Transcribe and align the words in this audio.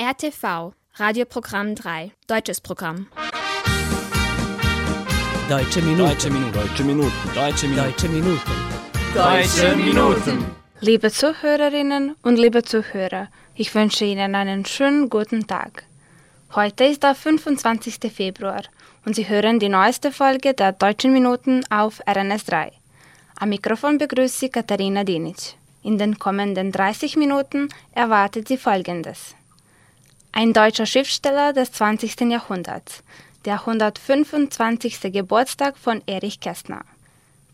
RTV, 0.00 0.72
Radioprogramm 0.94 1.74
3, 1.74 2.12
deutsches 2.26 2.62
Programm. 2.62 3.08
Deutsche 5.46 5.82
Minuten. 5.82 6.08
Deutsche 6.08 6.30
Minuten. 6.30 7.12
Deutsche 7.34 7.68
Minuten. 7.68 7.76
Deutsche 7.76 8.08
Minuten. 8.08 8.40
Deutsche 9.14 9.76
Minuten. 9.76 10.46
Liebe 10.80 11.10
Zuhörerinnen 11.10 12.16
und 12.22 12.38
liebe 12.38 12.62
Zuhörer, 12.62 13.28
ich 13.54 13.74
wünsche 13.74 14.06
Ihnen 14.06 14.34
einen 14.34 14.64
schönen 14.64 15.10
guten 15.10 15.46
Tag. 15.46 15.84
Heute 16.54 16.84
ist 16.84 17.02
der 17.02 17.14
25. 17.14 18.10
Februar 18.10 18.62
und 19.04 19.14
Sie 19.14 19.28
hören 19.28 19.58
die 19.58 19.68
neueste 19.68 20.12
Folge 20.12 20.54
der 20.54 20.72
Deutschen 20.72 21.12
Minuten 21.12 21.62
auf 21.68 22.00
RNS 22.08 22.46
3. 22.46 22.72
Am 23.38 23.50
Mikrofon 23.50 23.98
begrüßt 23.98 24.40
Sie 24.40 24.48
Katharina 24.48 25.04
Dinic. 25.04 25.56
In 25.82 25.98
den 25.98 26.18
kommenden 26.18 26.72
30 26.72 27.18
Minuten 27.18 27.68
erwartet 27.92 28.48
Sie 28.48 28.56
Folgendes. 28.56 29.34
Ein 30.32 30.52
deutscher 30.52 30.86
Schriftsteller 30.86 31.52
des 31.52 31.72
20. 31.72 32.20
Jahrhunderts, 32.20 33.02
der 33.44 33.60
125. 33.66 35.12
Geburtstag 35.12 35.76
von 35.76 36.02
Erich 36.06 36.38
Kästner. 36.38 36.82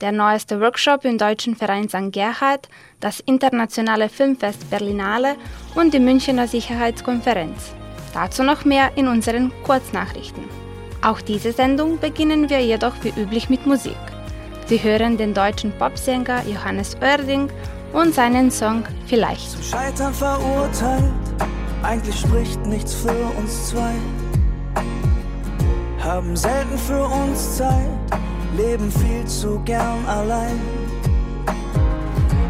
Der 0.02 0.12
neueste 0.12 0.60
Workshop 0.60 1.06
im 1.06 1.16
Deutschen 1.16 1.56
Verein 1.56 1.88
St. 1.88 2.12
Gerhard, 2.12 2.68
das 3.00 3.20
internationale 3.20 4.10
Filmfest 4.10 4.68
Berlinale 4.68 5.36
und 5.74 5.94
die 5.94 5.98
Münchner 5.98 6.46
Sicherheitskonferenz. 6.46 7.72
Dazu 8.12 8.42
noch 8.42 8.66
mehr 8.66 8.90
in 8.96 9.08
unseren 9.08 9.52
Kurznachrichten. 9.62 10.45
Auch 11.02 11.22
diese 11.22 11.52
Sendung 11.52 11.98
beginnen 11.98 12.50
wir 12.50 12.60
jedoch 12.60 12.95
wie 13.02 13.20
üblich 13.20 13.48
mit 13.48 13.66
Musik. 13.66 13.96
Sie 14.66 14.82
hören 14.82 15.16
den 15.16 15.32
deutschen 15.32 15.72
Popsänger 15.78 16.42
Johannes 16.46 16.95
Oerding 17.00 17.48
und 17.95 18.14
seinen 18.14 18.50
Song 18.50 18.84
Vielleicht. 19.06 19.50
Zum 19.50 19.62
Scheitern 19.62 20.12
verurteilt, 20.12 21.04
eigentlich 21.86 22.20
spricht 22.20 22.66
nichts 22.66 22.95
für 22.95 23.38
uns 23.38 23.68
zwei 23.68 23.95
haben 26.06 26.37
selten 26.37 26.79
für 26.79 27.04
uns 27.04 27.56
Zeit, 27.56 27.88
leben 28.56 28.92
viel 28.92 29.24
zu 29.26 29.59
gern 29.65 30.07
allein. 30.07 30.60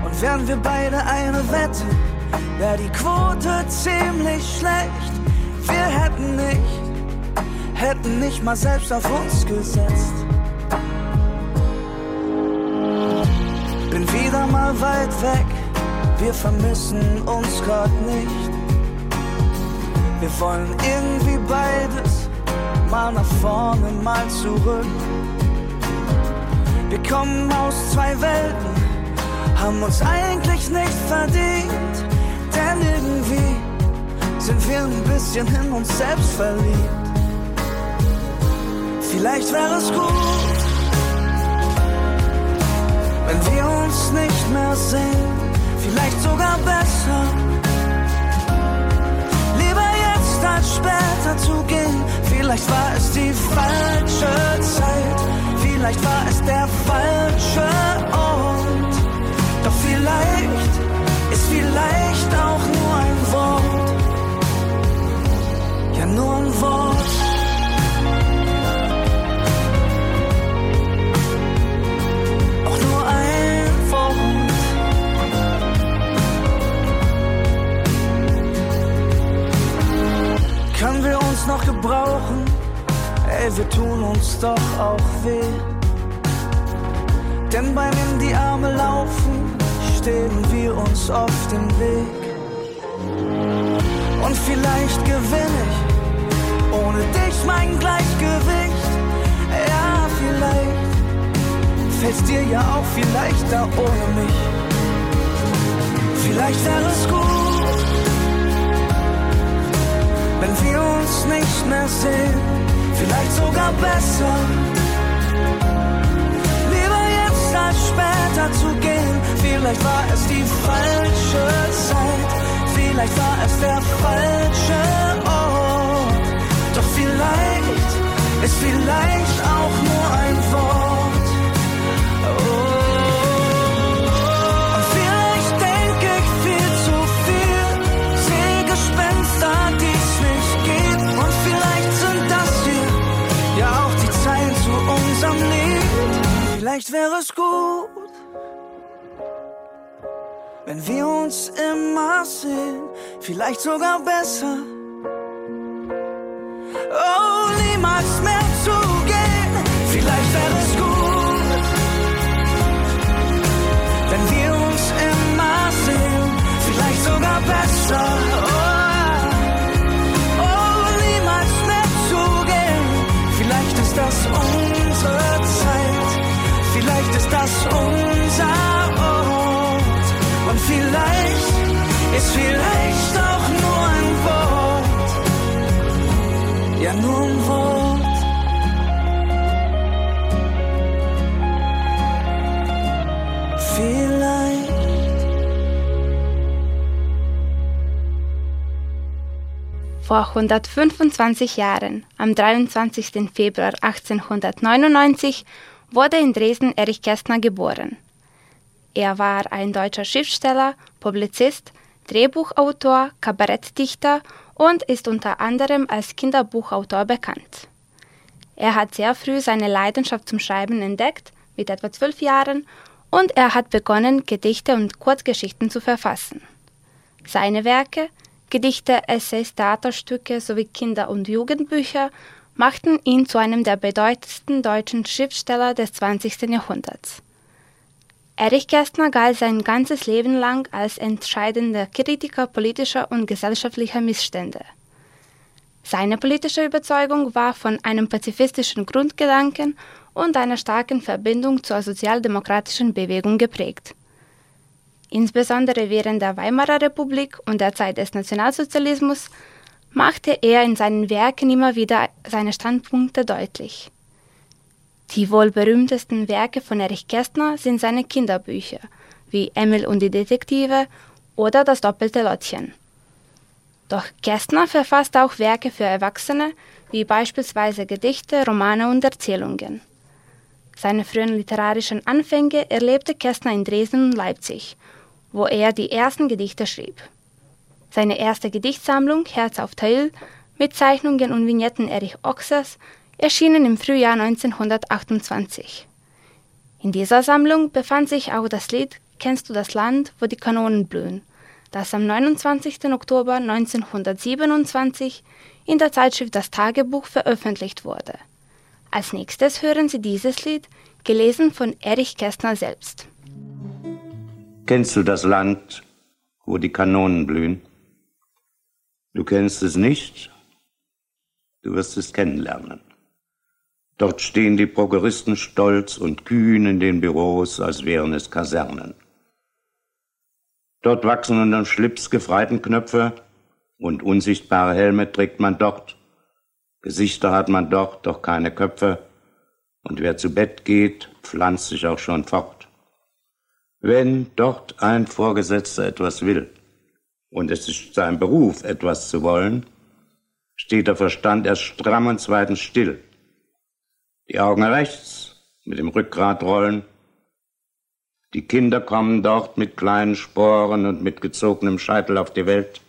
Und 0.05 0.23
wären 0.23 0.47
wir 0.47 0.57
beide 0.57 0.99
eine 0.99 1.43
Wette, 1.51 1.85
wäre 2.59 2.77
die 2.77 2.91
Quote 2.91 3.65
ziemlich 3.69 4.45
schlecht. 4.59 5.13
Wir 5.63 5.87
hätten 5.87 6.37
nicht, 6.37 6.83
hätten 7.75 8.21
nicht 8.21 8.45
mal 8.45 8.57
selbst 8.57 8.93
auf 8.93 9.05
uns 9.23 9.47
gesetzt. 9.47 10.15
Bin 13.91 14.07
wieder 14.13 14.47
mal 14.49 14.79
weit 14.79 15.23
weg, 15.23 15.47
wir 16.19 16.35
vermissen 16.35 17.23
uns 17.23 17.63
grad 17.65 17.91
nicht. 18.03 18.56
Wir 20.19 20.41
wollen 20.41 20.75
irgendwie 20.83 21.39
beides 21.47 22.29
mal 22.91 23.13
nach 23.13 23.25
vorne, 23.43 23.91
mal 24.03 24.27
zurück. 24.29 24.87
Wir 26.89 27.03
kommen 27.03 27.53
aus 27.53 27.75
zwei 27.93 28.19
Welten, 28.21 28.75
haben 29.61 29.83
uns 29.83 30.01
eigentlich 30.01 30.71
nicht 30.71 30.99
verdient, 31.07 31.97
denn 32.55 32.81
irgendwie 32.81 33.57
sind 34.39 34.69
wir 34.69 34.79
ein 34.85 35.03
bisschen 35.05 35.47
in 35.55 35.73
uns 35.73 35.99
selbst 35.99 36.31
verliebt. 36.33 36.91
Vielleicht 39.03 39.53
wäre 39.53 39.75
es 39.75 39.93
gut, 39.93 40.57
wenn 43.27 43.55
wir 43.55 43.69
uns 43.85 44.13
nicht 44.13 44.51
mehr 44.51 44.77
sehen, 44.77 45.29
vielleicht 45.79 46.23
sogar 46.23 46.57
besser. 46.59 47.46
Als 51.27 51.43
später 51.43 51.55
zu 51.55 51.63
gehen, 51.65 52.05
Vielleicht 52.57 52.71
war 52.71 52.93
es 52.97 53.13
die 53.13 53.33
falsche 53.33 54.61
Zeit, 54.61 55.21
vielleicht 55.63 56.05
war 56.05 56.25
es 56.29 56.43
der 56.45 56.69
falsche 56.87 57.69
Ort. 58.13 58.95
Doch 59.65 59.73
vielleicht 59.87 60.75
ist 61.33 61.47
vielleicht 61.47 62.35
auch 62.35 62.65
nur 62.77 62.95
ein 63.05 63.33
Wort. 63.33 63.91
Ja, 65.99 66.07
nur 66.07 66.37
ein 66.37 66.61
Wort. 66.61 66.96
Gebrauchen? 81.87 82.45
Ey, 83.29 83.57
wir 83.57 83.69
tun 83.71 84.03
uns 84.03 84.39
doch 84.41 84.67
auch 84.79 85.09
weh. 85.25 85.53
Denn 87.53 87.75
beim 87.75 87.93
in 87.93 88.19
die 88.19 88.35
Arme 88.35 88.75
laufen 88.75 89.57
stehen 89.97 90.37
wir 90.53 90.77
uns 90.77 91.11
auf 91.11 91.37
dem 91.51 91.69
Weg. 91.79 92.23
Und 94.25 94.37
vielleicht 94.37 95.05
gewinne 95.05 95.63
ich 95.71 96.75
ohne 96.75 97.03
dich 97.19 97.37
mein 97.47 97.79
Gleichgewicht. 97.79 98.91
Ja, 99.69 100.09
vielleicht 100.21 102.01
fällt's 102.01 102.25
dir 102.25 102.43
ja 102.43 102.61
auch 102.61 102.87
viel 102.95 103.11
leichter 103.15 103.69
ohne 103.77 104.07
mich. 104.21 104.39
Vielleicht 106.25 106.65
wäre 106.65 106.91
es 106.91 107.09
gut, 107.09 107.46
wenn 110.41 110.55
wir 110.65 110.81
uns 110.83 111.25
nicht 111.27 111.67
mehr 111.69 111.89
sehen 111.89 112.67
vielleicht 112.99 113.33
sogar 113.33 113.73
besser. 113.73 114.37
Lieber 116.73 117.05
jetzt 117.21 117.55
als 117.65 117.79
später 117.89 118.53
zu 118.61 118.69
gehen, 118.81 119.17
vielleicht 119.43 119.85
war 119.85 120.05
es 120.13 120.27
die 120.27 120.45
falsche 120.67 121.45
Zeit, 121.89 122.31
vielleicht 122.75 123.19
war 123.19 123.37
es 123.47 123.61
der 123.61 123.81
falsche 124.03 124.83
Ort. 125.25 126.37
Doch 126.75 126.89
vielleicht 126.95 127.91
ist 128.45 128.57
vielleicht 128.57 129.39
auch 129.55 129.77
nur 129.89 130.05
ein 130.21 130.53
Wort. 130.53 130.86
Vielleicht 146.77 146.93
wäre 146.93 147.21
es 147.21 147.35
gut, 147.35 147.89
wenn 150.67 150.87
wir 150.87 151.07
uns 151.07 151.49
immer 151.49 152.23
sehen, 152.27 152.83
vielleicht 153.19 153.63
sogar 153.63 153.99
besser. 154.01 154.59
Vielleicht 180.87 181.55
ist 182.17 182.31
vielleicht 182.31 183.17
auch 183.19 183.49
nur 183.49 183.89
ein 183.99 184.25
Wort. 184.25 185.11
Ja, 186.83 186.93
nur 186.95 187.23
ein 187.23 187.47
Wort. 187.47 188.17
Vielleicht. 193.75 194.17
Vor 200.03 200.29
125 200.29 201.57
Jahren, 201.57 202.05
am 202.17 202.35
23. 202.35 203.31
Februar 203.35 203.73
1899, 203.81 205.45
wurde 205.91 206.19
in 206.19 206.33
Dresden 206.33 206.73
Erich 206.77 207.03
Kästner 207.03 207.41
geboren. 207.41 207.97
Er 208.97 209.19
war 209.19 209.53
ein 209.53 209.75
deutscher 209.75 210.07
Schriftsteller, 210.07 210.75
Publizist, 211.01 211.75
Drehbuchautor, 212.07 213.11
Kabarettdichter 213.21 214.23
und 214.55 214.85
ist 214.85 215.07
unter 215.07 215.39
anderem 215.39 215.87
als 215.91 216.17
Kinderbuchautor 216.17 217.05
bekannt. 217.05 217.69
Er 218.57 218.75
hat 218.75 218.95
sehr 218.95 219.15
früh 219.15 219.43
seine 219.43 219.69
Leidenschaft 219.69 220.27
zum 220.27 220.39
Schreiben 220.39 220.81
entdeckt, 220.81 221.33
mit 221.59 221.69
etwa 221.69 221.93
zwölf 221.93 222.23
Jahren, 222.23 222.67
und 223.11 223.37
er 223.37 223.55
hat 223.55 223.69
begonnen, 223.69 224.25
Gedichte 224.25 224.73
und 224.73 224.99
Kurzgeschichten 224.99 225.69
zu 225.69 225.83
verfassen. 225.83 226.41
Seine 227.27 227.65
Werke, 227.65 228.09
Gedichte, 228.49 229.07
Essays, 229.09 229.55
Theaterstücke 229.55 230.41
sowie 230.41 230.65
Kinder- 230.65 231.11
und 231.11 231.29
Jugendbücher 231.29 232.11
machten 232.55 232.99
ihn 233.05 233.27
zu 233.27 233.37
einem 233.37 233.63
der 233.63 233.77
bedeutendsten 233.77 234.63
deutschen 234.63 235.05
Schriftsteller 235.05 235.75
des 235.75 235.93
20. 235.93 236.49
Jahrhunderts. 236.49 237.23
Erich 238.39 238.69
Kästner 238.69 239.11
galt 239.11 239.39
sein 239.39 239.65
ganzes 239.65 240.07
Leben 240.07 240.35
lang 240.35 240.69
als 240.71 240.99
entscheidender 240.99 241.87
Kritiker 241.87 242.47
politischer 242.47 243.11
und 243.11 243.27
gesellschaftlicher 243.27 244.03
Missstände. 244.03 244.61
Seine 245.83 246.19
politische 246.19 246.65
Überzeugung 246.65 247.35
war 247.35 247.55
von 247.55 247.79
einem 247.83 248.09
pazifistischen 248.09 248.85
Grundgedanken 248.85 249.79
und 250.13 250.37
einer 250.37 250.59
starken 250.59 251.01
Verbindung 251.01 251.63
zur 251.63 251.81
sozialdemokratischen 251.81 252.93
Bewegung 252.93 253.39
geprägt. 253.39 253.95
Insbesondere 255.09 255.89
während 255.89 256.21
der 256.21 256.37
Weimarer 256.37 256.83
Republik 256.83 257.39
und 257.47 257.63
der 257.63 257.75
Zeit 257.75 257.97
des 257.97 258.13
Nationalsozialismus 258.13 259.31
machte 259.93 260.39
er 260.43 260.63
in 260.63 260.77
seinen 260.77 261.09
Werken 261.09 261.49
immer 261.49 261.75
wieder 261.75 262.11
seine 262.29 262.53
Standpunkte 262.53 263.25
deutlich. 263.25 263.91
Die 265.15 265.31
wohl 265.31 265.51
berühmtesten 265.51 266.29
Werke 266.29 266.61
von 266.61 266.81
Erich 266.81 267.09
Kästner 267.09 267.57
sind 267.57 267.81
seine 267.81 268.05
Kinderbücher, 268.05 268.81
wie 269.31 269.51
Emil 269.55 269.87
und 269.87 270.01
die 270.01 270.11
Detektive 270.11 270.87
oder 271.37 271.65
Das 271.65 271.81
doppelte 271.81 272.23
Lottchen. 272.23 272.75
Doch 273.89 274.05
Kästner 274.23 274.67
verfasst 274.67 275.17
auch 275.17 275.39
Werke 275.39 275.71
für 275.71 275.85
Erwachsene, 275.85 276.53
wie 276.91 277.05
beispielsweise 277.05 277.87
Gedichte, 277.87 278.45
Romane 278.45 278.91
und 278.91 279.05
Erzählungen. 279.05 279.81
Seine 280.77 281.05
frühen 281.05 281.37
literarischen 281.37 282.07
Anfänge 282.07 282.71
erlebte 282.71 283.15
Kästner 283.15 283.53
in 283.53 283.65
Dresden 283.65 284.07
und 284.07 284.13
Leipzig, 284.13 284.77
wo 285.33 285.47
er 285.47 285.73
die 285.73 285.91
ersten 285.91 286.29
Gedichte 286.29 286.67
schrieb. 286.67 287.01
Seine 287.91 288.19
erste 288.19 288.51
Gedichtsammlung 288.51 289.25
Herz 289.27 289.59
auf 289.59 289.75
Teil 289.75 290.11
mit 290.59 290.75
Zeichnungen 290.75 291.33
und 291.33 291.47
Vignetten 291.47 291.89
Erich 291.89 292.17
Ochsers 292.23 292.79
erschienen 293.19 293.65
im 293.65 293.79
Frühjahr 293.79 294.13
1928. 294.13 295.87
In 296.83 296.93
dieser 296.93 297.23
Sammlung 297.23 297.71
befand 297.71 298.09
sich 298.09 298.33
auch 298.33 298.49
das 298.49 298.71
Lied 298.71 299.01
Kennst 299.19 299.49
du 299.49 299.55
das 299.55 299.73
Land, 299.73 300.13
wo 300.21 300.27
die 300.27 300.37
Kanonen 300.37 300.89
blühen, 300.89 301.23
das 301.71 301.95
am 301.95 302.07
29. 302.07 302.85
Oktober 302.93 303.35
1927 303.35 305.25
in 305.65 305.79
der 305.79 305.91
Zeitschrift 305.91 306.35
Das 306.35 306.51
Tagebuch 306.51 307.07
veröffentlicht 307.07 307.85
wurde. 307.85 308.15
Als 308.91 309.13
nächstes 309.13 309.63
hören 309.63 309.89
Sie 309.89 310.01
dieses 310.01 310.45
Lied, 310.45 310.69
gelesen 311.05 311.53
von 311.53 311.75
Erich 311.81 312.17
Kästner 312.17 312.57
selbst. 312.57 313.09
Kennst 314.67 314.97
du 314.97 315.03
das 315.03 315.23
Land, 315.23 315.83
wo 316.45 316.59
die 316.59 316.73
Kanonen 316.73 317.27
blühen? 317.27 317.63
Du 319.15 319.25
kennst 319.25 319.63
es 319.63 319.77
nicht, 319.77 320.31
du 321.63 321.75
wirst 321.75 321.97
es 321.97 322.13
kennenlernen. 322.13 322.86
Dort 323.99 324.21
stehen 324.21 324.57
die 324.57 324.67
Prokuristen 324.67 325.37
stolz 325.37 325.97
und 325.97 326.27
kühn 326.27 326.67
in 326.67 326.81
den 326.81 327.01
Büros, 327.01 327.61
als 327.61 327.85
wären 327.85 328.13
es 328.13 328.31
Kasernen. 328.31 328.95
Dort 330.83 331.05
wachsen 331.05 331.41
unter 331.41 331.59
dem 331.59 331.65
Schlips 331.65 332.11
Gefreitenknöpfe 332.11 333.15
und 333.79 334.03
unsichtbare 334.03 334.75
Helme 334.75 335.11
trägt 335.11 335.41
man 335.41 335.59
dort. 335.59 335.97
Gesichter 336.83 337.33
hat 337.33 337.49
man 337.49 337.71
dort, 337.71 338.07
doch 338.07 338.23
keine 338.23 338.51
Köpfe. 338.51 338.99
Und 339.83 340.01
wer 340.01 340.17
zu 340.17 340.35
Bett 340.35 340.65
geht, 340.65 341.09
pflanzt 341.23 341.69
sich 341.69 341.87
auch 341.87 341.99
schon 341.99 342.25
fort. 342.25 342.69
Wenn 343.81 344.31
dort 344.37 344.83
ein 344.83 345.07
Vorgesetzter 345.07 345.87
etwas 345.87 346.25
will, 346.25 346.53
und 347.31 347.51
es 347.51 347.69
ist 347.69 347.95
sein 347.95 348.19
Beruf, 348.19 348.63
etwas 348.63 349.11
zu 349.11 349.23
wollen, 349.23 349.67
steht 350.55 350.87
der 350.87 350.97
Verstand 350.97 351.47
erst 351.47 351.63
stramm 351.63 352.07
und 352.07 352.21
zweitens 352.21 352.61
still. 352.61 353.03
Die 354.29 354.41
Augen 354.41 354.65
rechts 354.65 355.37
mit 355.65 355.79
dem 355.79 355.89
Rückgrat 355.89 356.43
rollen. 356.43 356.85
Die 358.35 358.47
Kinder 358.47 358.81
kommen 358.81 359.23
dort 359.23 359.57
mit 359.57 359.77
kleinen 359.77 360.17
Sporen 360.17 360.85
und 360.85 361.01
mit 361.01 361.21
gezogenem 361.21 361.79
Scheitel 361.79 362.19
auf 362.19 362.33
die 362.33 362.47
Welt. 362.47 362.81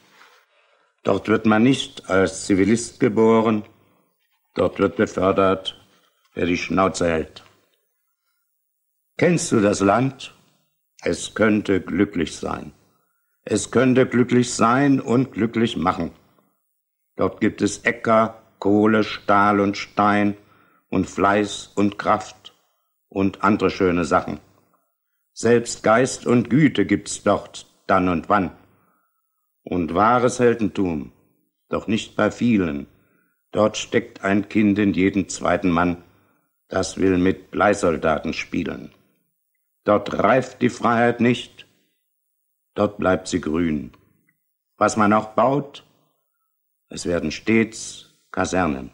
Dort 1.04 1.28
wird 1.28 1.46
man 1.46 1.62
nicht 1.62 2.10
als 2.10 2.48
Zivilist 2.48 3.00
geboren, 3.00 3.64
dort 4.56 4.80
wird 4.80 4.96
befördert, 4.96 5.80
wer 6.34 6.48
die 6.48 6.58
Schnauze 6.58 7.08
hält. 7.08 7.44
Kennst 9.18 9.52
du 9.52 9.62
das 9.62 9.80
Land? 9.80 10.34
Es 11.04 11.36
könnte 11.36 11.82
glücklich 11.82 12.36
sein. 12.36 12.74
Es 13.46 13.70
könnte 13.70 14.08
glücklich 14.08 14.54
sein 14.54 15.00
und 15.00 15.34
glücklich 15.34 15.78
machen. 15.78 16.12
Dort 17.16 17.40
gibt 17.42 17.62
es 17.62 17.80
Äcker, 17.86 18.42
Kohle, 18.58 19.04
Stahl 19.04 19.60
und 19.60 19.78
Stein 19.78 20.36
und 20.90 21.10
Fleiß 21.10 21.72
und 21.76 21.98
Kraft 21.98 22.54
und 23.10 23.44
andere 23.44 23.70
schöne 23.70 24.06
Sachen. 24.06 24.40
Selbst 25.34 25.84
Geist 25.84 26.26
und 26.26 26.50
Güte 26.50 26.86
gibt's 26.86 27.24
dort 27.24 27.68
dann 27.86 28.10
und 28.10 28.30
wann. 28.30 28.52
Und 29.64 29.94
wahres 29.94 30.40
Heldentum, 30.40 31.12
doch 31.70 31.88
nicht 31.88 32.16
bei 32.16 32.32
vielen. 32.32 32.88
Dort 33.52 33.78
steckt 33.78 34.24
ein 34.24 34.50
Kind 34.50 34.80
in 34.80 34.94
jeden 34.94 35.30
zweiten 35.30 35.70
Mann, 35.70 36.04
das 36.68 36.98
will 36.98 37.18
mit 37.18 37.52
Bleisoldaten 37.52 38.34
spielen. 38.34 38.92
Dort 39.84 40.14
reift 40.14 40.62
die 40.62 40.70
Freiheit 40.70 41.22
nicht, 41.22 41.66
dort 42.74 42.98
bleibt 42.98 43.28
sie 43.28 43.40
grün. 43.40 43.94
Was 44.78 44.98
man 44.98 45.14
auch 45.14 45.30
baut, 45.30 45.86
es 46.90 47.06
werden 47.06 47.32
stets 47.32 48.14
Kasernen. 48.32 48.92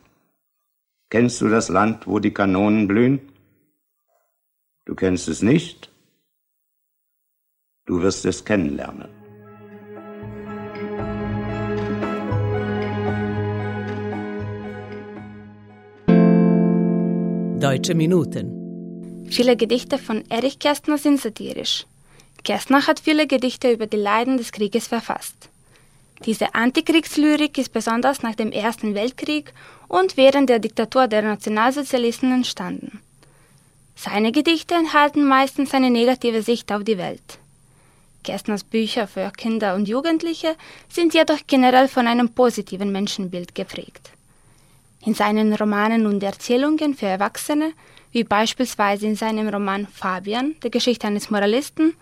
Kennst 1.14 1.42
du 1.42 1.48
das 1.48 1.70
Land, 1.70 2.08
wo 2.08 2.18
die 2.18 2.34
Kanonen 2.34 2.88
blühen? 2.88 3.20
Du 4.84 4.96
kennst 4.96 5.28
es 5.28 5.44
nicht? 5.44 5.92
Du 7.86 8.02
wirst 8.02 8.26
es 8.26 8.44
kennenlernen. 8.44 9.10
Deutsche 17.60 17.94
Minuten. 17.94 19.28
Viele 19.30 19.56
Gedichte 19.56 20.00
von 20.00 20.24
Erich 20.32 20.58
Kästner 20.58 20.98
sind 20.98 21.22
satirisch. 21.22 21.86
Kästner 22.44 22.88
hat 22.88 23.00
viele 23.00 23.28
Gedichte 23.28 23.72
über 23.72 23.86
die 23.86 23.98
Leiden 23.98 24.38
des 24.38 24.52
Krieges 24.52 24.88
verfasst. 24.88 25.53
Diese 26.26 26.56
Antikriegslyrik 26.56 27.58
ist 27.58 27.74
besonders 27.74 28.24
nach 28.24 28.36
dem 28.36 28.52
Ersten 28.52 28.96
Weltkrieg 28.96 29.54
und 29.90 30.16
während 30.16 30.50
der 30.50 30.60
Diktatur 30.60 31.08
der 31.08 31.22
Nationalsozialisten 31.22 32.32
entstanden. 32.32 33.02
Seine 33.96 34.32
Gedichte 34.32 34.74
enthalten 34.76 35.26
meistens 35.26 35.74
eine 35.74 35.90
negative 35.90 36.42
Sicht 36.42 36.72
auf 36.72 36.84
die 36.84 36.98
Welt. 36.98 37.40
Kästners 38.24 38.64
Bücher 38.64 39.06
für 39.08 39.32
Kinder 39.32 39.76
und 39.76 39.88
Jugendliche 39.88 40.56
sind 40.88 41.14
jedoch 41.14 41.40
generell 41.46 41.90
von 41.90 42.08
einem 42.08 42.30
positiven 42.30 42.92
Menschenbild 42.92 43.54
geprägt. 43.54 44.12
In 45.06 45.14
seinen 45.14 45.54
Romanen 45.54 46.06
und 46.06 46.24
Erzählungen 46.24 46.96
für 46.96 47.08
Erwachsene, 47.08 47.74
wie 48.14 48.24
beispielsweise 48.24 49.06
in 49.08 49.18
seinem 49.18 49.50
Roman 49.50 49.88
Fabian, 49.88 50.56
der 50.64 50.70
Geschichte 50.70 51.08
eines 51.08 51.30
Moralisten, 51.30 51.96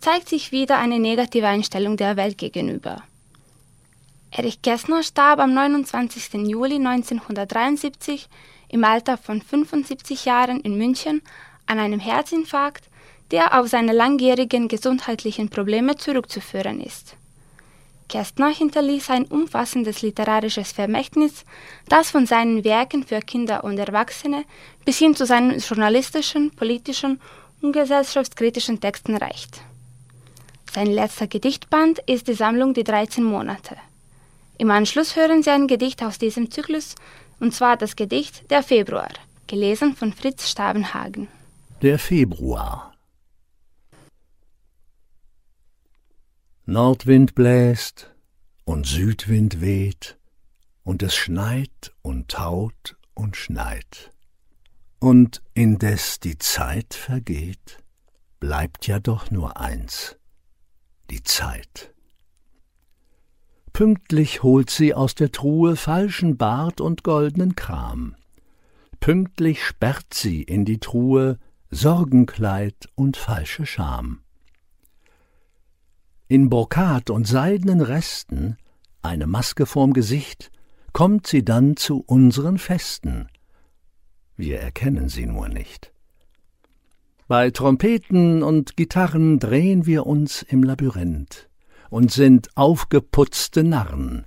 zeigt 0.00 0.28
sich 0.28 0.52
wieder 0.52 0.78
eine 0.78 0.98
negative 0.98 1.46
Einstellung 1.46 1.96
der 1.96 2.16
Welt 2.16 2.36
gegenüber. 2.36 3.02
Erich 4.34 4.62
Kästner 4.62 5.02
starb 5.02 5.40
am 5.40 5.52
29. 5.52 6.48
Juli 6.48 6.76
1973 6.76 8.30
im 8.70 8.82
Alter 8.82 9.18
von 9.18 9.42
75 9.42 10.24
Jahren 10.24 10.60
in 10.60 10.78
München 10.78 11.20
an 11.66 11.78
einem 11.78 12.00
Herzinfarkt, 12.00 12.88
der 13.30 13.60
auf 13.60 13.68
seine 13.68 13.92
langjährigen 13.92 14.68
gesundheitlichen 14.68 15.50
Probleme 15.50 15.96
zurückzuführen 15.96 16.80
ist. 16.80 17.16
Kästner 18.08 18.48
hinterließ 18.48 19.10
ein 19.10 19.26
umfassendes 19.26 20.00
literarisches 20.00 20.72
Vermächtnis, 20.72 21.44
das 21.90 22.10
von 22.10 22.24
seinen 22.24 22.64
Werken 22.64 23.04
für 23.04 23.20
Kinder 23.20 23.64
und 23.64 23.76
Erwachsene 23.76 24.44
bis 24.86 24.96
hin 24.96 25.14
zu 25.14 25.26
seinen 25.26 25.58
journalistischen, 25.58 26.52
politischen 26.52 27.20
und 27.60 27.72
gesellschaftskritischen 27.72 28.80
Texten 28.80 29.14
reicht. 29.14 29.60
Sein 30.72 30.86
letzter 30.86 31.26
Gedichtband 31.26 31.98
ist 32.06 32.28
die 32.28 32.34
Sammlung 32.34 32.72
Die 32.72 32.84
13 32.84 33.22
Monate. 33.22 33.76
Im 34.62 34.70
Anschluss 34.70 35.16
hören 35.16 35.42
Sie 35.42 35.50
ein 35.50 35.66
Gedicht 35.66 36.04
aus 36.04 36.20
diesem 36.20 36.52
Zyklus, 36.52 36.94
und 37.40 37.52
zwar 37.52 37.76
das 37.76 37.96
Gedicht 37.96 38.48
Der 38.48 38.62
Februar, 38.62 39.08
gelesen 39.48 39.96
von 39.96 40.12
Fritz 40.12 40.48
Stabenhagen. 40.48 41.26
Der 41.82 41.98
Februar. 41.98 42.94
Nordwind 46.64 47.34
bläst 47.34 48.14
und 48.64 48.86
Südwind 48.86 49.60
weht, 49.60 50.16
und 50.84 51.02
es 51.02 51.16
schneit 51.16 51.92
und 52.02 52.28
taut 52.28 52.96
und 53.14 53.36
schneit. 53.36 54.12
Und 55.00 55.42
indes 55.54 56.20
die 56.20 56.38
Zeit 56.38 56.94
vergeht, 56.94 57.78
bleibt 58.38 58.86
ja 58.86 59.00
doch 59.00 59.32
nur 59.32 59.56
eins, 59.56 60.14
die 61.10 61.24
Zeit. 61.24 61.91
Pünktlich 63.72 64.42
holt 64.42 64.68
sie 64.68 64.92
aus 64.92 65.14
der 65.14 65.32
Truhe 65.32 65.76
falschen 65.76 66.36
Bart 66.36 66.82
und 66.82 67.04
goldenen 67.04 67.56
Kram. 67.56 68.16
Pünktlich 69.00 69.64
sperrt 69.64 70.12
sie 70.12 70.42
in 70.42 70.66
die 70.66 70.78
Truhe 70.78 71.38
Sorgenkleid 71.70 72.90
und 72.96 73.16
falsche 73.16 73.64
Scham. 73.64 74.20
In 76.28 76.50
Brokat 76.50 77.08
und 77.08 77.26
seidenen 77.26 77.80
Resten, 77.80 78.58
eine 79.00 79.26
Maske 79.26 79.64
vorm 79.64 79.94
Gesicht, 79.94 80.50
kommt 80.92 81.26
sie 81.26 81.42
dann 81.42 81.76
zu 81.76 82.04
unseren 82.06 82.58
Festen. 82.58 83.28
Wir 84.36 84.60
erkennen 84.60 85.08
sie 85.08 85.24
nur 85.24 85.48
nicht. 85.48 85.92
Bei 87.26 87.50
Trompeten 87.50 88.42
und 88.42 88.76
Gitarren 88.76 89.38
drehen 89.38 89.86
wir 89.86 90.06
uns 90.06 90.42
im 90.42 90.62
Labyrinth 90.62 91.48
und 91.92 92.10
sind 92.10 92.56
aufgeputzte 92.56 93.62
Narren, 93.62 94.26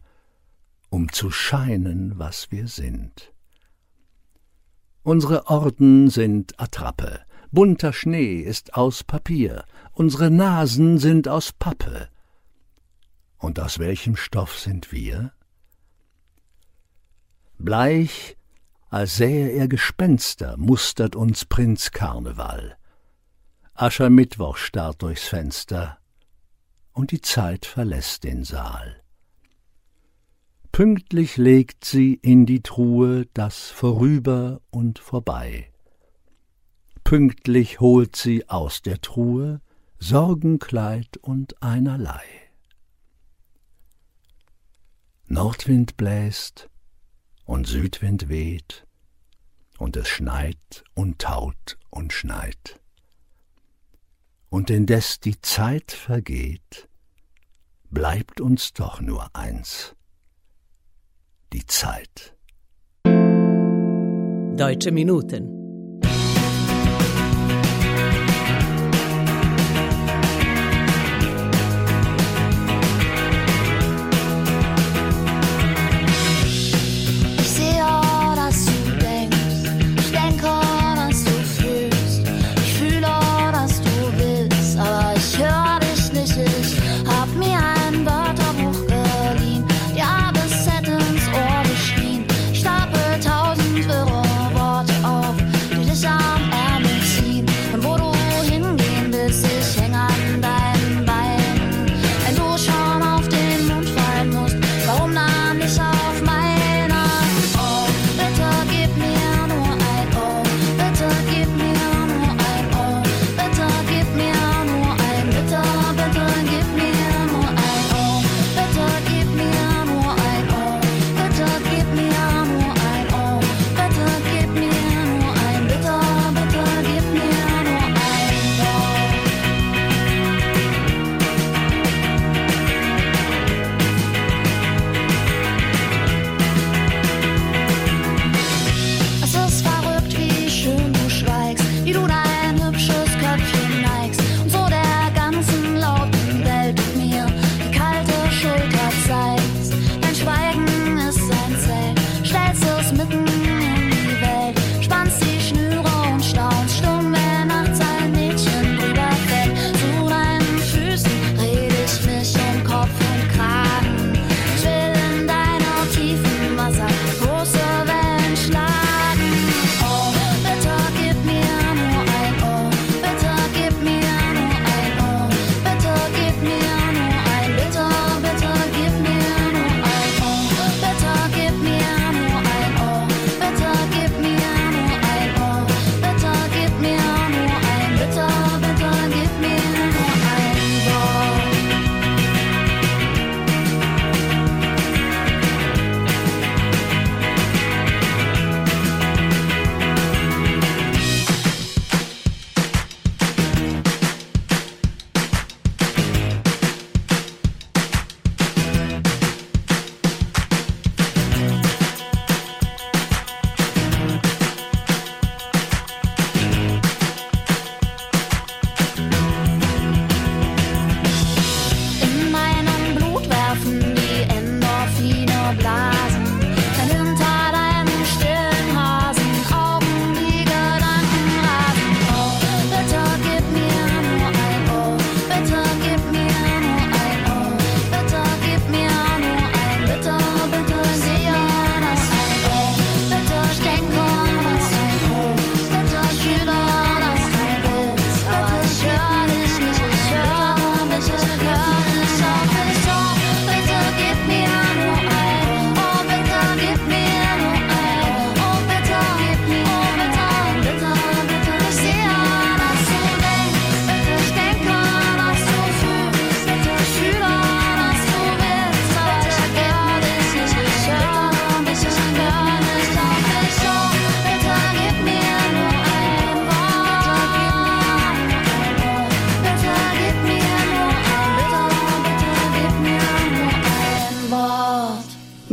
um 0.91 1.11
zu 1.11 1.31
scheinen, 1.31 2.19
was 2.19 2.51
wir 2.51 2.67
sind. 2.67 3.33
Unsere 5.01 5.47
Orden 5.47 6.11
sind 6.11 6.59
Attrappe, 6.59 7.21
bunter 7.51 7.91
Schnee 7.91 8.35
ist 8.35 8.75
aus 8.75 9.03
Papier, 9.03 9.65
unsere 9.93 10.29
Nasen 10.29 10.99
sind 10.99 11.27
aus 11.27 11.53
Pappe. 11.53 12.09
Und 13.39 13.59
aus 13.59 13.79
welchem 13.79 14.15
Stoff 14.15 14.59
sind 14.59 14.91
wir? 14.91 15.33
Bleich, 17.57 18.37
als 18.91 19.15
sähe 19.15 19.49
er 19.49 19.67
Gespenster, 19.67 20.55
mustert 20.57 21.15
uns 21.15 21.45
Prinz 21.45 21.89
Karneval. 21.89 22.77
Aschermittwoch 23.73 24.57
starrt 24.57 25.01
durchs 25.01 25.27
Fenster, 25.27 25.97
und 26.95 27.11
die 27.11 27.21
Zeit 27.21 27.65
verlässt 27.65 28.23
den 28.23 28.43
Saal. 28.43 29.03
Pünktlich 30.71 31.37
legt 31.37 31.85
sie 31.85 32.15
in 32.15 32.45
die 32.45 32.61
Truhe 32.61 33.27
das 33.33 33.69
Vorüber 33.69 34.61
und 34.71 34.99
vorbei. 34.99 35.71
Pünktlich 37.03 37.79
holt 37.79 38.15
sie 38.15 38.49
aus 38.49 38.81
der 38.81 38.99
Truhe 39.01 39.61
Sorgenkleid 39.99 41.17
und 41.17 41.61
einerlei. 41.61 42.23
Nordwind 45.27 45.97
bläst 45.97 46.69
und 47.45 47.67
Südwind 47.67 48.29
weht, 48.29 48.85
und 49.77 49.97
es 49.97 50.07
schneit 50.07 50.83
und 50.93 51.19
taut 51.19 51.77
und 51.89 52.13
schneit. 52.13 52.79
Und 54.55 54.69
indes 54.69 55.19
die 55.19 55.41
Zeit 55.41 55.91
vergeht, 55.91 56.87
bleibt 57.89 58.39
uns 58.39 58.71
doch 58.71 59.01
nur 59.01 59.27
eins, 59.35 59.97
die 61.51 61.65
Zeit. 61.65 62.37
Deutsche 64.55 64.93
Minuten 64.93 65.64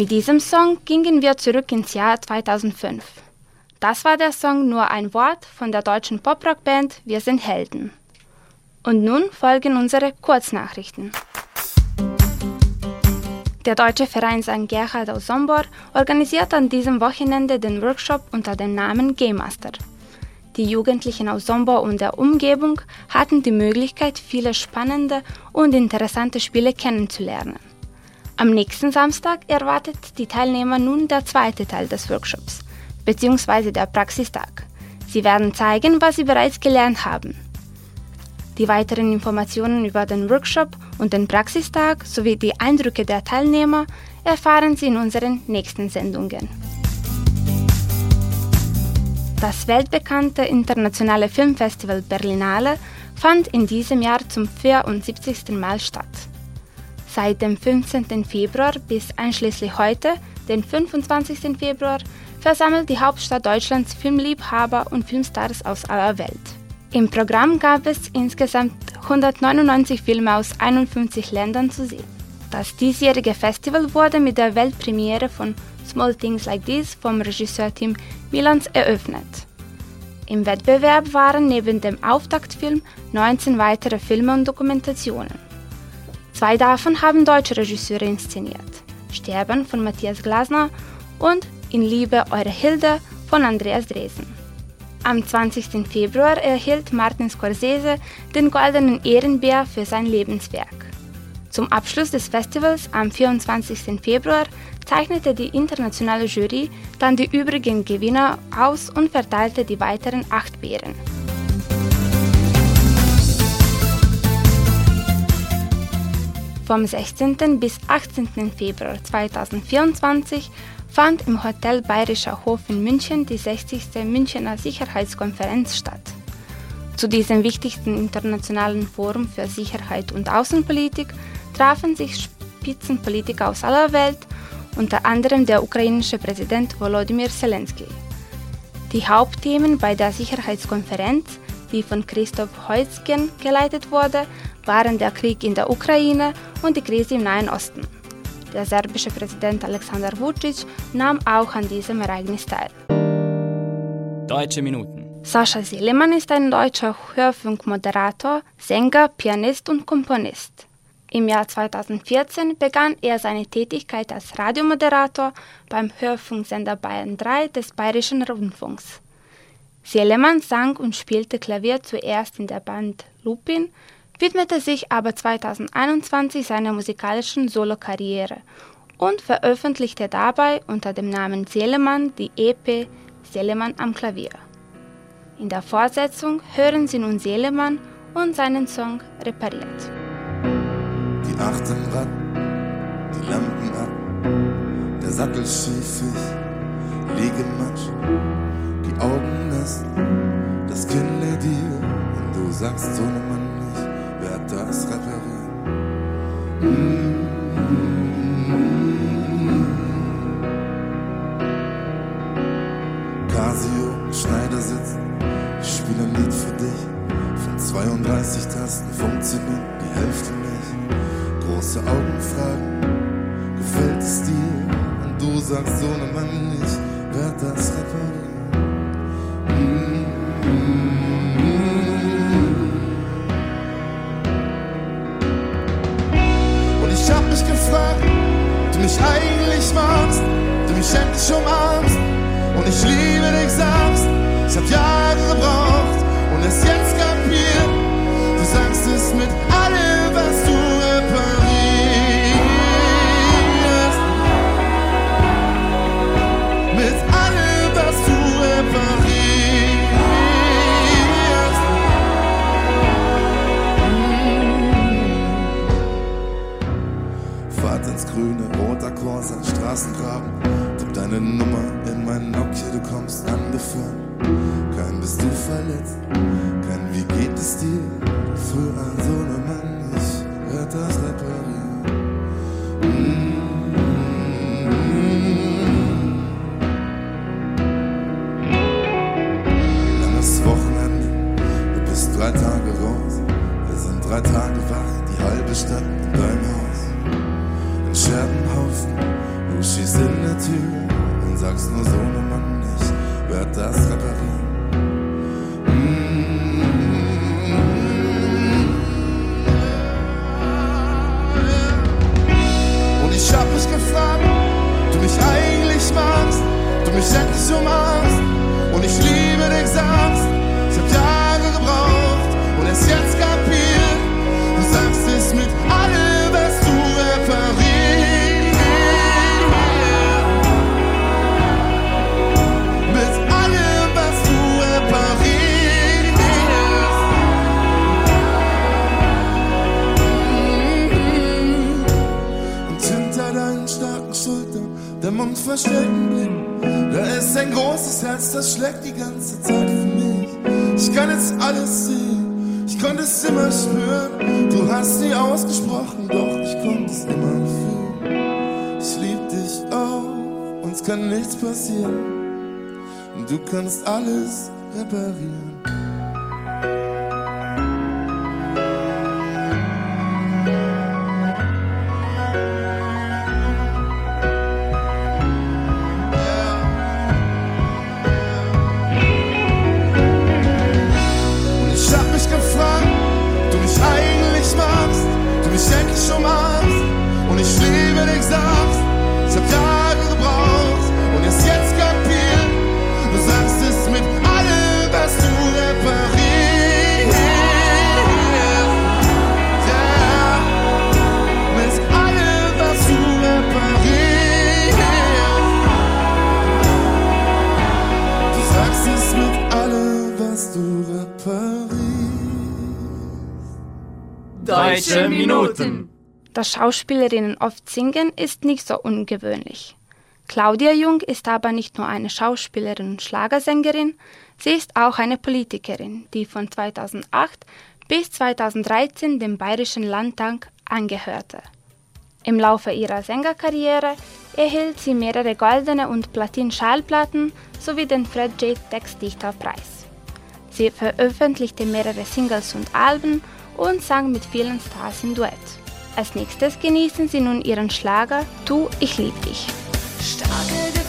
Mit 0.02 0.10
diesem 0.10 0.40
Song 0.40 0.78
gingen 0.84 1.22
wir 1.22 1.36
zurück 1.36 1.70
ins 1.70 1.94
Jahr 1.94 2.20
2005. 2.20 3.04
Das 3.78 4.04
war 4.04 4.16
der 4.16 4.32
Song 4.32 4.68
Nur 4.68 4.90
ein 4.90 5.14
Wort 5.14 5.44
von 5.44 5.70
der 5.70 5.82
deutschen 5.82 6.18
Poprock-Band 6.18 7.02
Wir 7.04 7.20
sind 7.20 7.38
Helden. 7.38 7.92
Und 8.82 9.04
nun 9.04 9.30
folgen 9.30 9.76
unsere 9.76 10.12
Kurznachrichten. 10.20 11.12
Der 13.64 13.76
deutsche 13.76 14.08
Verein 14.08 14.42
St. 14.42 14.66
Gerhard 14.66 15.08
aus 15.08 15.28
Sombor 15.28 15.62
organisiert 15.94 16.52
an 16.52 16.68
diesem 16.68 17.00
Wochenende 17.00 17.60
den 17.60 17.80
Workshop 17.80 18.22
unter 18.32 18.56
dem 18.56 18.74
Namen 18.74 19.14
Game 19.14 19.36
Master. 19.36 19.70
Die 20.56 20.64
Jugendlichen 20.64 21.28
aus 21.28 21.46
Sombor 21.46 21.80
und 21.82 22.00
der 22.00 22.18
Umgebung 22.18 22.80
hatten 23.08 23.44
die 23.44 23.52
Möglichkeit, 23.52 24.18
viele 24.18 24.52
spannende 24.52 25.22
und 25.52 25.76
interessante 25.76 26.40
Spiele 26.40 26.72
kennenzulernen. 26.72 27.71
Am 28.42 28.50
nächsten 28.50 28.90
Samstag 28.90 29.42
erwartet 29.46 30.18
die 30.18 30.26
Teilnehmer 30.26 30.80
nun 30.80 31.06
der 31.06 31.24
zweite 31.24 31.64
Teil 31.64 31.86
des 31.86 32.10
Workshops, 32.10 32.58
bzw. 33.04 33.70
der 33.70 33.86
Praxistag. 33.86 34.64
Sie 35.06 35.22
werden 35.22 35.54
zeigen, 35.54 36.00
was 36.00 36.16
sie 36.16 36.24
bereits 36.24 36.58
gelernt 36.58 37.04
haben. 37.04 37.36
Die 38.58 38.66
weiteren 38.66 39.12
Informationen 39.12 39.84
über 39.84 40.06
den 40.06 40.28
Workshop 40.28 40.70
und 40.98 41.12
den 41.12 41.28
Praxistag 41.28 42.04
sowie 42.04 42.34
die 42.34 42.58
Eindrücke 42.58 43.04
der 43.04 43.22
Teilnehmer 43.22 43.86
erfahren 44.24 44.74
Sie 44.74 44.88
in 44.88 44.96
unseren 44.96 45.42
nächsten 45.46 45.88
Sendungen. 45.88 46.48
Das 49.40 49.68
weltbekannte 49.68 50.42
internationale 50.42 51.28
Filmfestival 51.28 52.02
Berlinale 52.02 52.76
fand 53.14 53.46
in 53.46 53.68
diesem 53.68 54.02
Jahr 54.02 54.28
zum 54.28 54.48
74. 54.48 55.50
Mal 55.50 55.78
statt. 55.78 56.31
Seit 57.14 57.42
dem 57.42 57.58
15. 57.58 58.24
Februar 58.24 58.72
bis 58.88 59.08
einschließlich 59.16 59.76
heute, 59.76 60.14
den 60.48 60.64
25. 60.64 61.58
Februar, 61.58 61.98
versammelt 62.40 62.88
die 62.88 62.98
Hauptstadt 62.98 63.44
Deutschlands 63.44 63.92
Filmliebhaber 63.92 64.86
und 64.90 65.06
Filmstars 65.06 65.62
aus 65.62 65.84
aller 65.84 66.16
Welt. 66.16 66.40
Im 66.92 67.10
Programm 67.10 67.58
gab 67.58 67.86
es 67.86 68.08
insgesamt 68.14 68.72
199 69.02 70.00
Filme 70.00 70.36
aus 70.36 70.52
51 70.58 71.32
Ländern 71.32 71.70
zu 71.70 71.86
sehen. 71.86 72.04
Das 72.50 72.76
diesjährige 72.76 73.34
Festival 73.34 73.92
wurde 73.92 74.18
mit 74.18 74.38
der 74.38 74.54
Weltpremiere 74.54 75.28
von 75.28 75.54
Small 75.86 76.14
Things 76.14 76.46
Like 76.46 76.64
This 76.64 76.94
vom 76.94 77.20
Regisseurteam 77.20 77.94
Milans 78.30 78.68
eröffnet. 78.68 79.46
Im 80.26 80.46
Wettbewerb 80.46 81.12
waren 81.12 81.46
neben 81.46 81.82
dem 81.82 82.02
Auftaktfilm 82.02 82.80
19 83.12 83.58
weitere 83.58 83.98
Filme 83.98 84.32
und 84.32 84.48
Dokumentationen. 84.48 85.51
Zwei 86.42 86.56
davon 86.56 87.00
haben 87.00 87.24
deutsche 87.24 87.56
Regisseure 87.56 88.04
inszeniert: 88.04 88.82
Sterben 89.12 89.64
von 89.64 89.84
Matthias 89.84 90.24
Glasner 90.24 90.70
und 91.20 91.46
In 91.70 91.82
Liebe 91.82 92.24
Eure 92.32 92.50
Hilde 92.50 92.98
von 93.28 93.44
Andreas 93.44 93.86
Dresen. 93.86 94.26
Am 95.04 95.24
20. 95.24 95.86
Februar 95.86 96.36
erhielt 96.38 96.92
Martin 96.92 97.30
Scorsese 97.30 97.94
den 98.34 98.50
Goldenen 98.50 99.04
Ehrenbär 99.04 99.66
für 99.66 99.86
sein 99.86 100.06
Lebenswerk. 100.06 100.86
Zum 101.50 101.70
Abschluss 101.70 102.10
des 102.10 102.26
Festivals 102.26 102.92
am 102.92 103.12
24. 103.12 104.00
Februar 104.02 104.46
zeichnete 104.84 105.34
die 105.34 105.56
internationale 105.56 106.24
Jury 106.24 106.70
dann 106.98 107.14
die 107.14 107.30
übrigen 107.30 107.84
Gewinner 107.84 108.36
aus 108.58 108.90
und 108.90 109.12
verteilte 109.12 109.64
die 109.64 109.78
weiteren 109.78 110.24
acht 110.30 110.60
Bären. 110.60 110.96
Vom 116.64 116.86
16. 116.86 117.58
bis 117.58 117.78
18. 117.88 118.52
Februar 118.56 119.02
2024 119.02 120.48
fand 120.88 121.26
im 121.26 121.42
Hotel 121.42 121.82
Bayerischer 121.82 122.44
Hof 122.44 122.60
in 122.68 122.84
München 122.84 123.26
die 123.26 123.36
60. 123.36 124.04
Münchener 124.04 124.56
Sicherheitskonferenz 124.56 125.76
statt. 125.76 126.02
Zu 126.96 127.08
diesem 127.08 127.42
wichtigsten 127.42 127.96
internationalen 127.96 128.86
Forum 128.86 129.28
für 129.28 129.48
Sicherheit 129.48 130.12
und 130.12 130.32
Außenpolitik 130.32 131.08
trafen 131.52 131.96
sich 131.96 132.28
Spitzenpolitiker 132.60 133.48
aus 133.48 133.64
aller 133.64 133.92
Welt, 133.92 134.18
unter 134.76 135.04
anderem 135.04 135.44
der 135.44 135.64
ukrainische 135.64 136.18
Präsident 136.18 136.78
Volodymyr 136.80 137.28
Zelensky. 137.28 137.86
Die 138.92 139.06
Hauptthemen 139.06 139.78
bei 139.78 139.96
der 139.96 140.12
Sicherheitskonferenz, 140.12 141.40
die 141.72 141.82
von 141.82 142.06
Christoph 142.06 142.68
Heuzgen 142.68 143.30
geleitet 143.42 143.90
wurde, 143.90 144.26
waren 144.66 144.98
der 144.98 145.10
Krieg 145.10 145.44
in 145.44 145.54
der 145.54 145.70
Ukraine 145.70 146.32
und 146.62 146.76
die 146.76 146.82
Krise 146.82 147.14
im 147.14 147.24
Nahen 147.24 147.48
Osten. 147.48 147.86
Der 148.52 148.66
serbische 148.66 149.10
Präsident 149.10 149.64
Alexander 149.64 150.10
Vucic 150.18 150.66
nahm 150.92 151.18
auch 151.24 151.54
an 151.54 151.68
diesem 151.68 152.00
Ereignis 152.00 152.46
teil. 152.46 152.68
Deutsche 154.26 154.62
Minuten. 154.62 155.02
Sascha 155.24 155.62
Selemann 155.62 156.12
ist 156.12 156.32
ein 156.32 156.50
deutscher 156.50 156.96
Hörfunkmoderator, 157.14 158.42
Sänger, 158.58 159.08
Pianist 159.08 159.68
und 159.68 159.86
Komponist. 159.86 160.66
Im 161.10 161.28
Jahr 161.28 161.46
2014 161.46 162.56
begann 162.58 162.96
er 163.02 163.18
seine 163.18 163.46
Tätigkeit 163.46 164.10
als 164.12 164.38
Radiomoderator 164.38 165.32
beim 165.68 165.92
Hörfunksender 165.98 166.74
Bayern 166.74 167.16
3 167.16 167.48
des 167.48 167.72
Bayerischen 167.72 168.22
Rundfunks. 168.22 169.00
Selemann 169.84 170.40
sang 170.40 170.76
und 170.76 170.96
spielte 170.96 171.38
Klavier 171.38 171.82
zuerst 171.82 172.38
in 172.38 172.46
der 172.46 172.60
Band 172.60 173.04
Lupin, 173.22 173.68
widmete 174.22 174.60
sich 174.60 174.92
aber 174.92 175.16
2021 175.16 176.46
seiner 176.46 176.72
musikalischen 176.72 177.48
Solokarriere 177.48 178.36
und 178.96 179.20
veröffentlichte 179.20 180.08
dabei 180.08 180.60
unter 180.68 180.92
dem 180.92 181.10
Namen 181.10 181.44
Selemann 181.48 182.14
die 182.14 182.30
EP 182.36 182.86
Selemann 183.24 183.74
am 183.78 183.92
Klavier. 183.92 184.30
In 185.40 185.48
der 185.48 185.60
Fortsetzung 185.60 186.40
hören 186.54 186.86
Sie 186.86 187.00
nun 187.00 187.18
Selemann 187.18 187.80
und 188.14 188.36
seinen 188.36 188.68
Song 188.68 189.00
Repariert. 189.24 189.90
Die 191.26 191.40
achten 191.40 191.84
Rad, 191.92 192.08
die 193.14 193.28
Lampen 193.28 193.70
ab, 193.74 195.02
der 195.02 195.10
Sattel 195.10 195.44
schief, 195.44 196.00
ich 196.00 197.20
liege 197.20 197.44
matsch, 197.58 197.88
die 198.86 199.00
Augen 199.00 199.48
nass, 199.48 199.84
das 200.68 200.86
Kinn 200.86 201.08
dir, 201.40 201.88
und 202.16 202.36
du 202.36 202.52
sagst 202.52 202.94
so 202.94 203.02
ne 203.02 203.31
das 204.48 204.86
reparieren. 204.86 205.42
Casio, 213.28 214.12
Schneidersitz, 214.12 214.96
ich 215.60 215.76
spiele 215.76 216.04
ein 216.04 216.14
Lied 216.14 216.32
für 216.32 216.52
dich. 216.56 216.80
Von 217.44 217.58
32 217.58 218.44
Tasten 218.44 218.92
funktioniert 218.92 219.60
die 219.80 220.00
Hälfte 220.00 220.32
nicht. 220.32 221.46
Große 221.46 221.80
Augen 221.80 222.20
fragen, 222.20 223.56
gefällt 223.56 224.02
es 224.02 224.22
dir? 224.22 224.34
Und 225.04 225.20
du 225.20 225.38
sagst 225.38 225.80
so 225.80 225.86
ne 225.86 226.12
Mann, 226.12 226.52
ich 226.54 227.18
werd 227.18 227.42
das 227.42 227.72
reparieren. 227.72 228.31
Mich 238.92 239.04
eigentlich 239.04 239.74
magst, 239.74 240.20
du 240.66 240.74
mich 240.74 240.94
endlich 240.94 241.32
umarmst 241.32 241.96
und 242.56 242.68
ich 242.68 242.82
liebe 242.84 243.28
dich 243.32 243.50
sagst. 243.50 244.06
Ich 244.48 244.56
hab 244.56 244.68
Jahre 244.68 245.34
gebraucht 245.34 246.04
und 246.34 246.44
es 246.44 246.62
jetzt 246.62 246.98
kapiert. 246.98 247.70
Du 248.36 248.44
sagst 248.44 248.86
es 248.94 249.14
mit 249.14 249.30
Fahrt 267.82 267.88
ins 267.88 268.06
Grüne 268.06 268.48
Corsa, 268.94 269.34
Straßengraben. 269.42 270.30
Tipp 270.78 270.92
deine 270.92 271.20
Nummer 271.20 271.64
in 271.86 272.04
mein 272.04 272.30
Nokia, 272.30 272.70
du 272.72 272.80
kommst 272.80 273.26
angefahren. 273.28 274.02
Kein 274.76 275.00
bist 275.00 275.22
du 275.22 275.28
verletzt, 275.28 275.96
kein 276.12 276.88
wie 276.92 277.04
geht 277.14 277.34
es 277.34 277.58
dir? 277.58 277.80
Früher 278.34 278.72
ein 278.72 278.96
so 279.04 279.12
ne 279.12 279.38
Mann, 279.46 279.90
ich 279.96 280.54
werd 280.54 280.72
das 280.72 280.96
reparieren. 280.98 281.62
Bist 291.84 292.16
drei 292.16 292.30
Tage 292.30 292.70
raus. 292.82 293.20
Wir 293.68 293.76
sind 293.76 294.02
drei 294.02 294.20
Tage 294.22 294.60
wach, 294.70 294.92
die 295.06 295.22
halbe 295.22 295.54
Stadt 295.54 295.82
in 295.82 296.12
deinem 296.14 296.51
Scherbenhaufen, 298.02 298.96
du 299.54 299.62
schießt 299.62 299.94
in 299.94 300.22
der 300.24 300.36
Tür 300.36 300.90
und 301.24 301.38
sagst 301.38 301.70
nur 301.70 301.84
so, 301.84 301.90
ne 301.90 302.18
Mann, 302.30 302.60
ich 302.74 303.32
werd 303.32 303.56
das 303.56 303.76
reparieren. 303.76 304.42
Und 313.04 313.14
ich 313.14 313.32
hab 313.32 313.46
mich 313.54 313.70
gefragt, 313.70 314.24
du 314.92 314.98
mich 314.98 315.16
eigentlich 315.22 315.94
magst, 315.94 316.42
du 316.84 316.90
mich 316.90 317.14
endlich 317.14 317.56
umarmst 317.56 318.20
und 318.74 318.84
ich 318.84 318.98
liebe 318.98 319.48
dich 319.48 319.68
sagst. 319.68 320.26
Ich 320.72 320.78
hab 320.78 320.90
Jahre 320.92 321.52
gebraucht 321.52 322.30
und 322.58 322.66
es 322.66 322.80
jetzt 322.80 323.16
kapiert. 323.20 323.41
Ganze 349.02 349.40
Zeit 349.42 349.68
für 349.68 349.86
mich. 349.86 350.28
Ich 350.76 350.94
kann 350.94 351.10
jetzt 351.10 351.34
alles 351.40 351.86
sehen, 351.86 352.64
ich 352.66 352.78
konnte 352.78 353.02
es 353.02 353.24
immer 353.24 353.50
spüren. 353.50 354.48
Du 354.50 354.70
hast 354.70 355.00
nie 355.00 355.14
ausgesprochen, 355.14 356.08
doch 356.08 356.38
ich 356.38 356.54
konnte 356.62 356.92
es 356.92 357.04
immer 357.04 357.36
fühlen. 357.54 358.78
Ich 358.80 358.96
lieb 358.98 359.28
dich 359.28 359.72
auch, 359.72 360.62
uns 360.62 360.82
kann 360.82 361.08
nichts 361.08 361.36
passieren. 361.36 361.96
Du 363.28 363.38
kannst 363.50 363.86
alles 363.86 364.50
reparieren. 364.76 365.51
Deutsche 414.52 415.08
Minuten. 415.08 415.88
Dass 416.34 416.50
Schauspielerinnen 416.50 417.38
oft 417.38 417.70
singen, 417.70 418.12
ist 418.16 418.44
nicht 418.44 418.66
so 418.66 418.78
ungewöhnlich. 418.78 419.76
Claudia 420.28 420.72
Jung 420.72 421.00
ist 421.00 421.26
aber 421.26 421.52
nicht 421.52 421.78
nur 421.78 421.86
eine 421.86 422.10
Schauspielerin 422.10 422.90
und 422.90 423.02
Schlagersängerin, 423.02 423.94
sie 424.36 424.50
ist 424.50 424.76
auch 424.76 424.98
eine 424.98 425.16
Politikerin, 425.16 426.06
die 426.12 426.26
von 426.26 426.50
2008 426.50 427.46
bis 427.88 428.10
2013 428.10 429.18
dem 429.18 429.38
Bayerischen 429.38 429.84
Landtag 429.84 430.50
angehörte. 430.66 431.38
Im 432.22 432.38
Laufe 432.38 432.72
ihrer 432.72 433.02
Sängerkarriere 433.02 433.96
erhielt 434.36 434.78
sie 434.78 434.92
mehrere 434.92 435.34
goldene 435.34 435.88
und 435.88 436.12
Platin-Schallplatten 436.12 437.32
sowie 437.58 437.86
den 437.86 438.04
Fred 438.04 438.32
J. 438.42 438.58
Textdichterpreis. 438.70 439.86
Sie 440.50 440.70
veröffentlichte 440.70 441.64
mehrere 441.64 442.04
Singles 442.04 442.54
und 442.54 442.74
Alben 442.74 443.22
und 443.56 443.82
sang 443.82 444.12
mit 444.12 444.24
vielen 444.24 444.60
Stars 444.60 445.04
im 445.04 445.14
Duett. 445.14 445.32
Als 445.96 446.14
nächstes 446.14 446.58
genießen 446.58 447.08
sie 447.08 447.20
nun 447.20 447.42
ihren 447.42 447.70
Schlager 447.70 448.24
Tu, 448.44 448.68
ich 448.80 448.98
lieb 448.98 449.20
dich. 449.22 449.46
Starke 450.00 450.81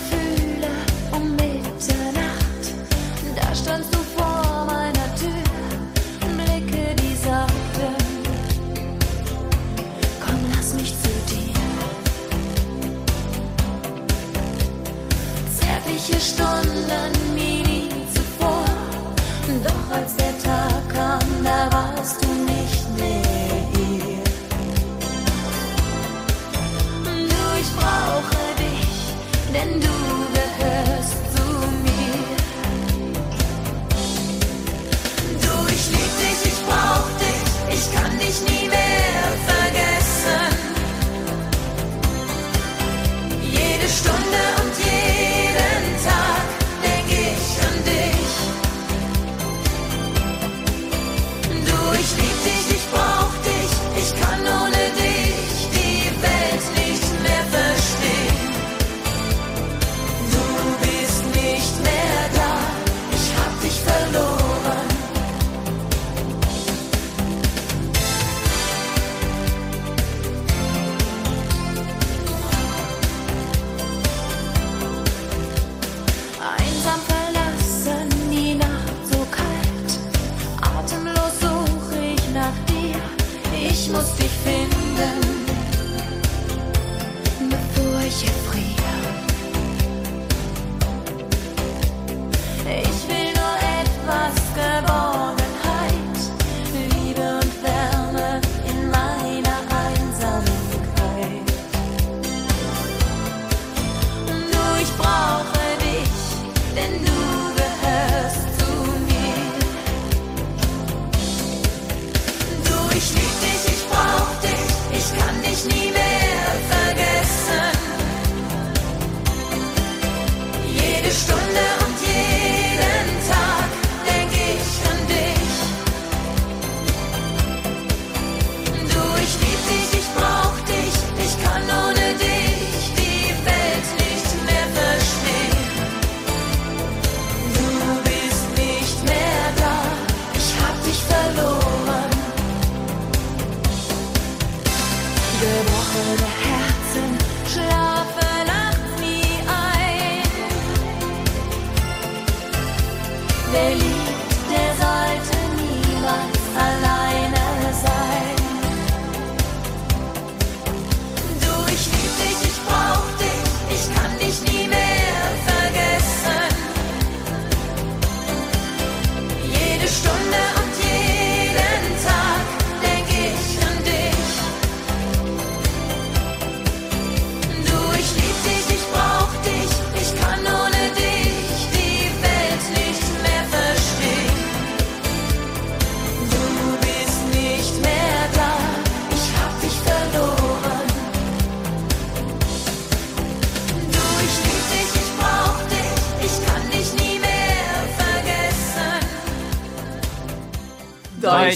Stunde 43.94 44.43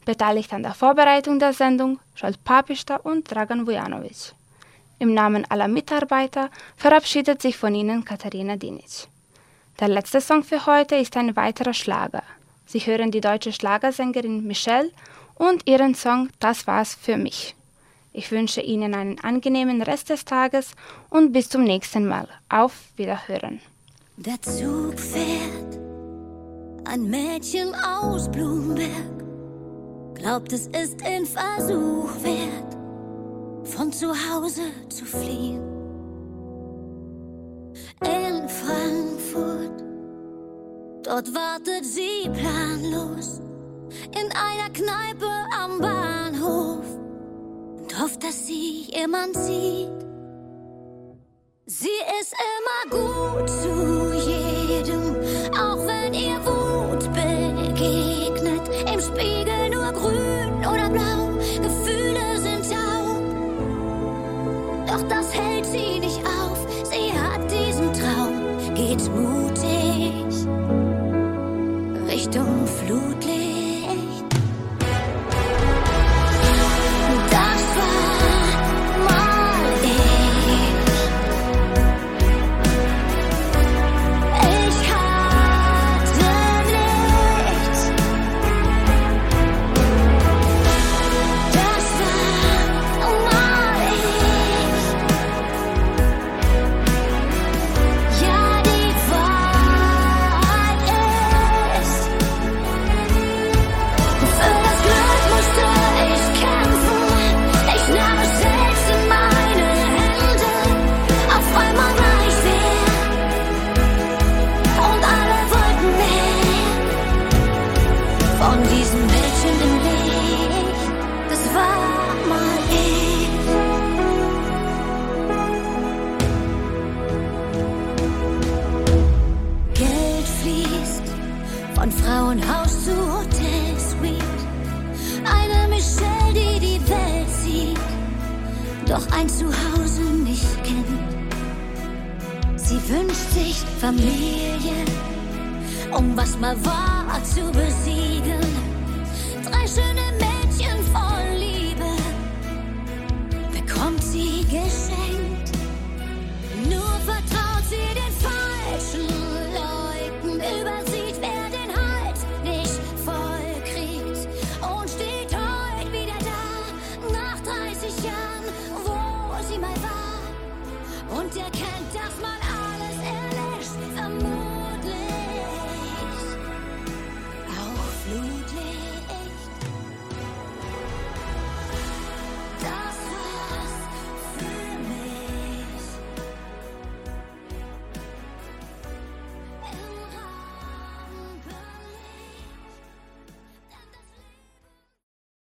Beteiligt 0.05 0.53
an 0.53 0.63
der 0.63 0.75
Vorbereitung 0.75 1.41
der 1.41 1.53
Sendung 1.53 1.99
Scholt 2.15 2.45
Papista 2.45 2.97
und 2.97 3.29
Dragan 3.29 3.67
Vujanovic. 3.67 4.35
Im 5.01 5.13
Namen 5.15 5.45
aller 5.51 5.67
Mitarbeiter 5.67 6.49
verabschiedet 6.77 7.43
sich 7.43 7.57
von 7.57 7.75
Ihnen 7.75 8.05
Katharina 8.05 8.55
Dinic. 8.55 9.09
Der 9.81 9.89
letzte 9.89 10.21
Song 10.21 10.45
für 10.45 10.65
heute 10.67 10.95
ist 10.95 11.17
ein 11.17 11.35
weiterer 11.35 11.75
Schlager. 11.75 12.23
Sie 12.67 12.79
hören 12.79 13.11
die 13.11 13.21
deutsche 13.21 13.53
Schlagersängerin 13.53 14.47
Michelle 14.47 14.93
und 15.35 15.67
ihren 15.67 15.97
Song 15.97 16.29
Das 16.39 16.69
war's 16.69 16.95
für 16.95 17.17
mich. 17.17 17.57
Ich 18.17 18.31
wünsche 18.31 18.61
Ihnen 18.61 18.95
einen 18.95 19.19
angenehmen 19.19 19.83
Rest 19.83 20.09
des 20.09 20.25
Tages 20.25 20.71
und 21.11 21.33
bis 21.33 21.49
zum 21.49 21.65
nächsten 21.65 22.07
Mal. 22.07 22.29
Auf 22.49 22.73
Wiederhören. 22.95 23.61
Der 24.17 24.41
Zug 24.41 24.97
fährt, 25.01 25.81
ein 26.85 27.11
Mädchen 27.11 27.75
aus 27.75 28.31
Blumberg 28.31 29.25
glaubt, 30.15 30.53
es 30.53 30.69
ist 30.69 31.05
ein 31.05 31.27
Versuch 31.27 32.09
wert, 32.23 32.77
von 33.65 33.93
zu 33.93 34.11
Hause 34.11 34.63
zu 34.89 35.05
fliehen. 35.05 35.61
In 38.01 38.49
Frankfurt, 38.49 39.83
dort 41.03 41.35
wartet 41.35 41.85
sie 41.85 42.31
planlos 42.31 43.41
in 44.13 44.31
einer 44.31 44.71
Kneipe 44.73 45.27
am 45.61 45.81
Bahnhof 45.81 46.94
und 47.95 48.03
hofft, 48.03 48.23
dass 48.23 48.47
sie 48.47 48.87
jemand 48.93 49.37
sieht. 49.37 49.89
Sie 51.67 51.99
ist 52.21 52.35
immer 52.53 52.91
gut 52.91 53.49
zu 53.49 54.13
jedem, 54.15 55.17
auch 55.53 55.87
wenn 55.87 56.13
ihr 56.15 56.39
Wut 56.45 57.05
begegnet. 57.13 58.69
Im 58.93 59.01
Spiegel 59.01 59.71
nur 59.71 59.93
grün 59.93 60.59
oder 60.61 60.91
blau, 60.91 61.39
Gefühle 61.63 62.39
sind 62.39 62.71
taub. 62.71 63.23
Doch 64.87 65.09
das 65.09 65.33
hält 65.33 65.67
sie 65.67 66.01
nicht 66.01 66.21
auf, 66.27 66.59
sie 66.85 67.13
hat 67.13 67.51
diesen 67.51 67.93
Traum, 67.93 68.75
geht 68.75 69.03
mutig 69.15 70.15
Richtung 72.09 72.64
Hause 139.63 140.03
nicht 140.03 140.65
kennt. 140.65 140.87
Sie 142.57 142.81
wünscht 142.89 143.31
sich 143.33 143.57
Familie, 143.81 144.85
um 145.93 146.17
was 146.17 146.39
mal 146.39 146.57
war 146.65 147.23
zu 147.25 147.41
besiegen. 147.53 148.41
Drei 149.45 149.67
schöne 149.67 150.14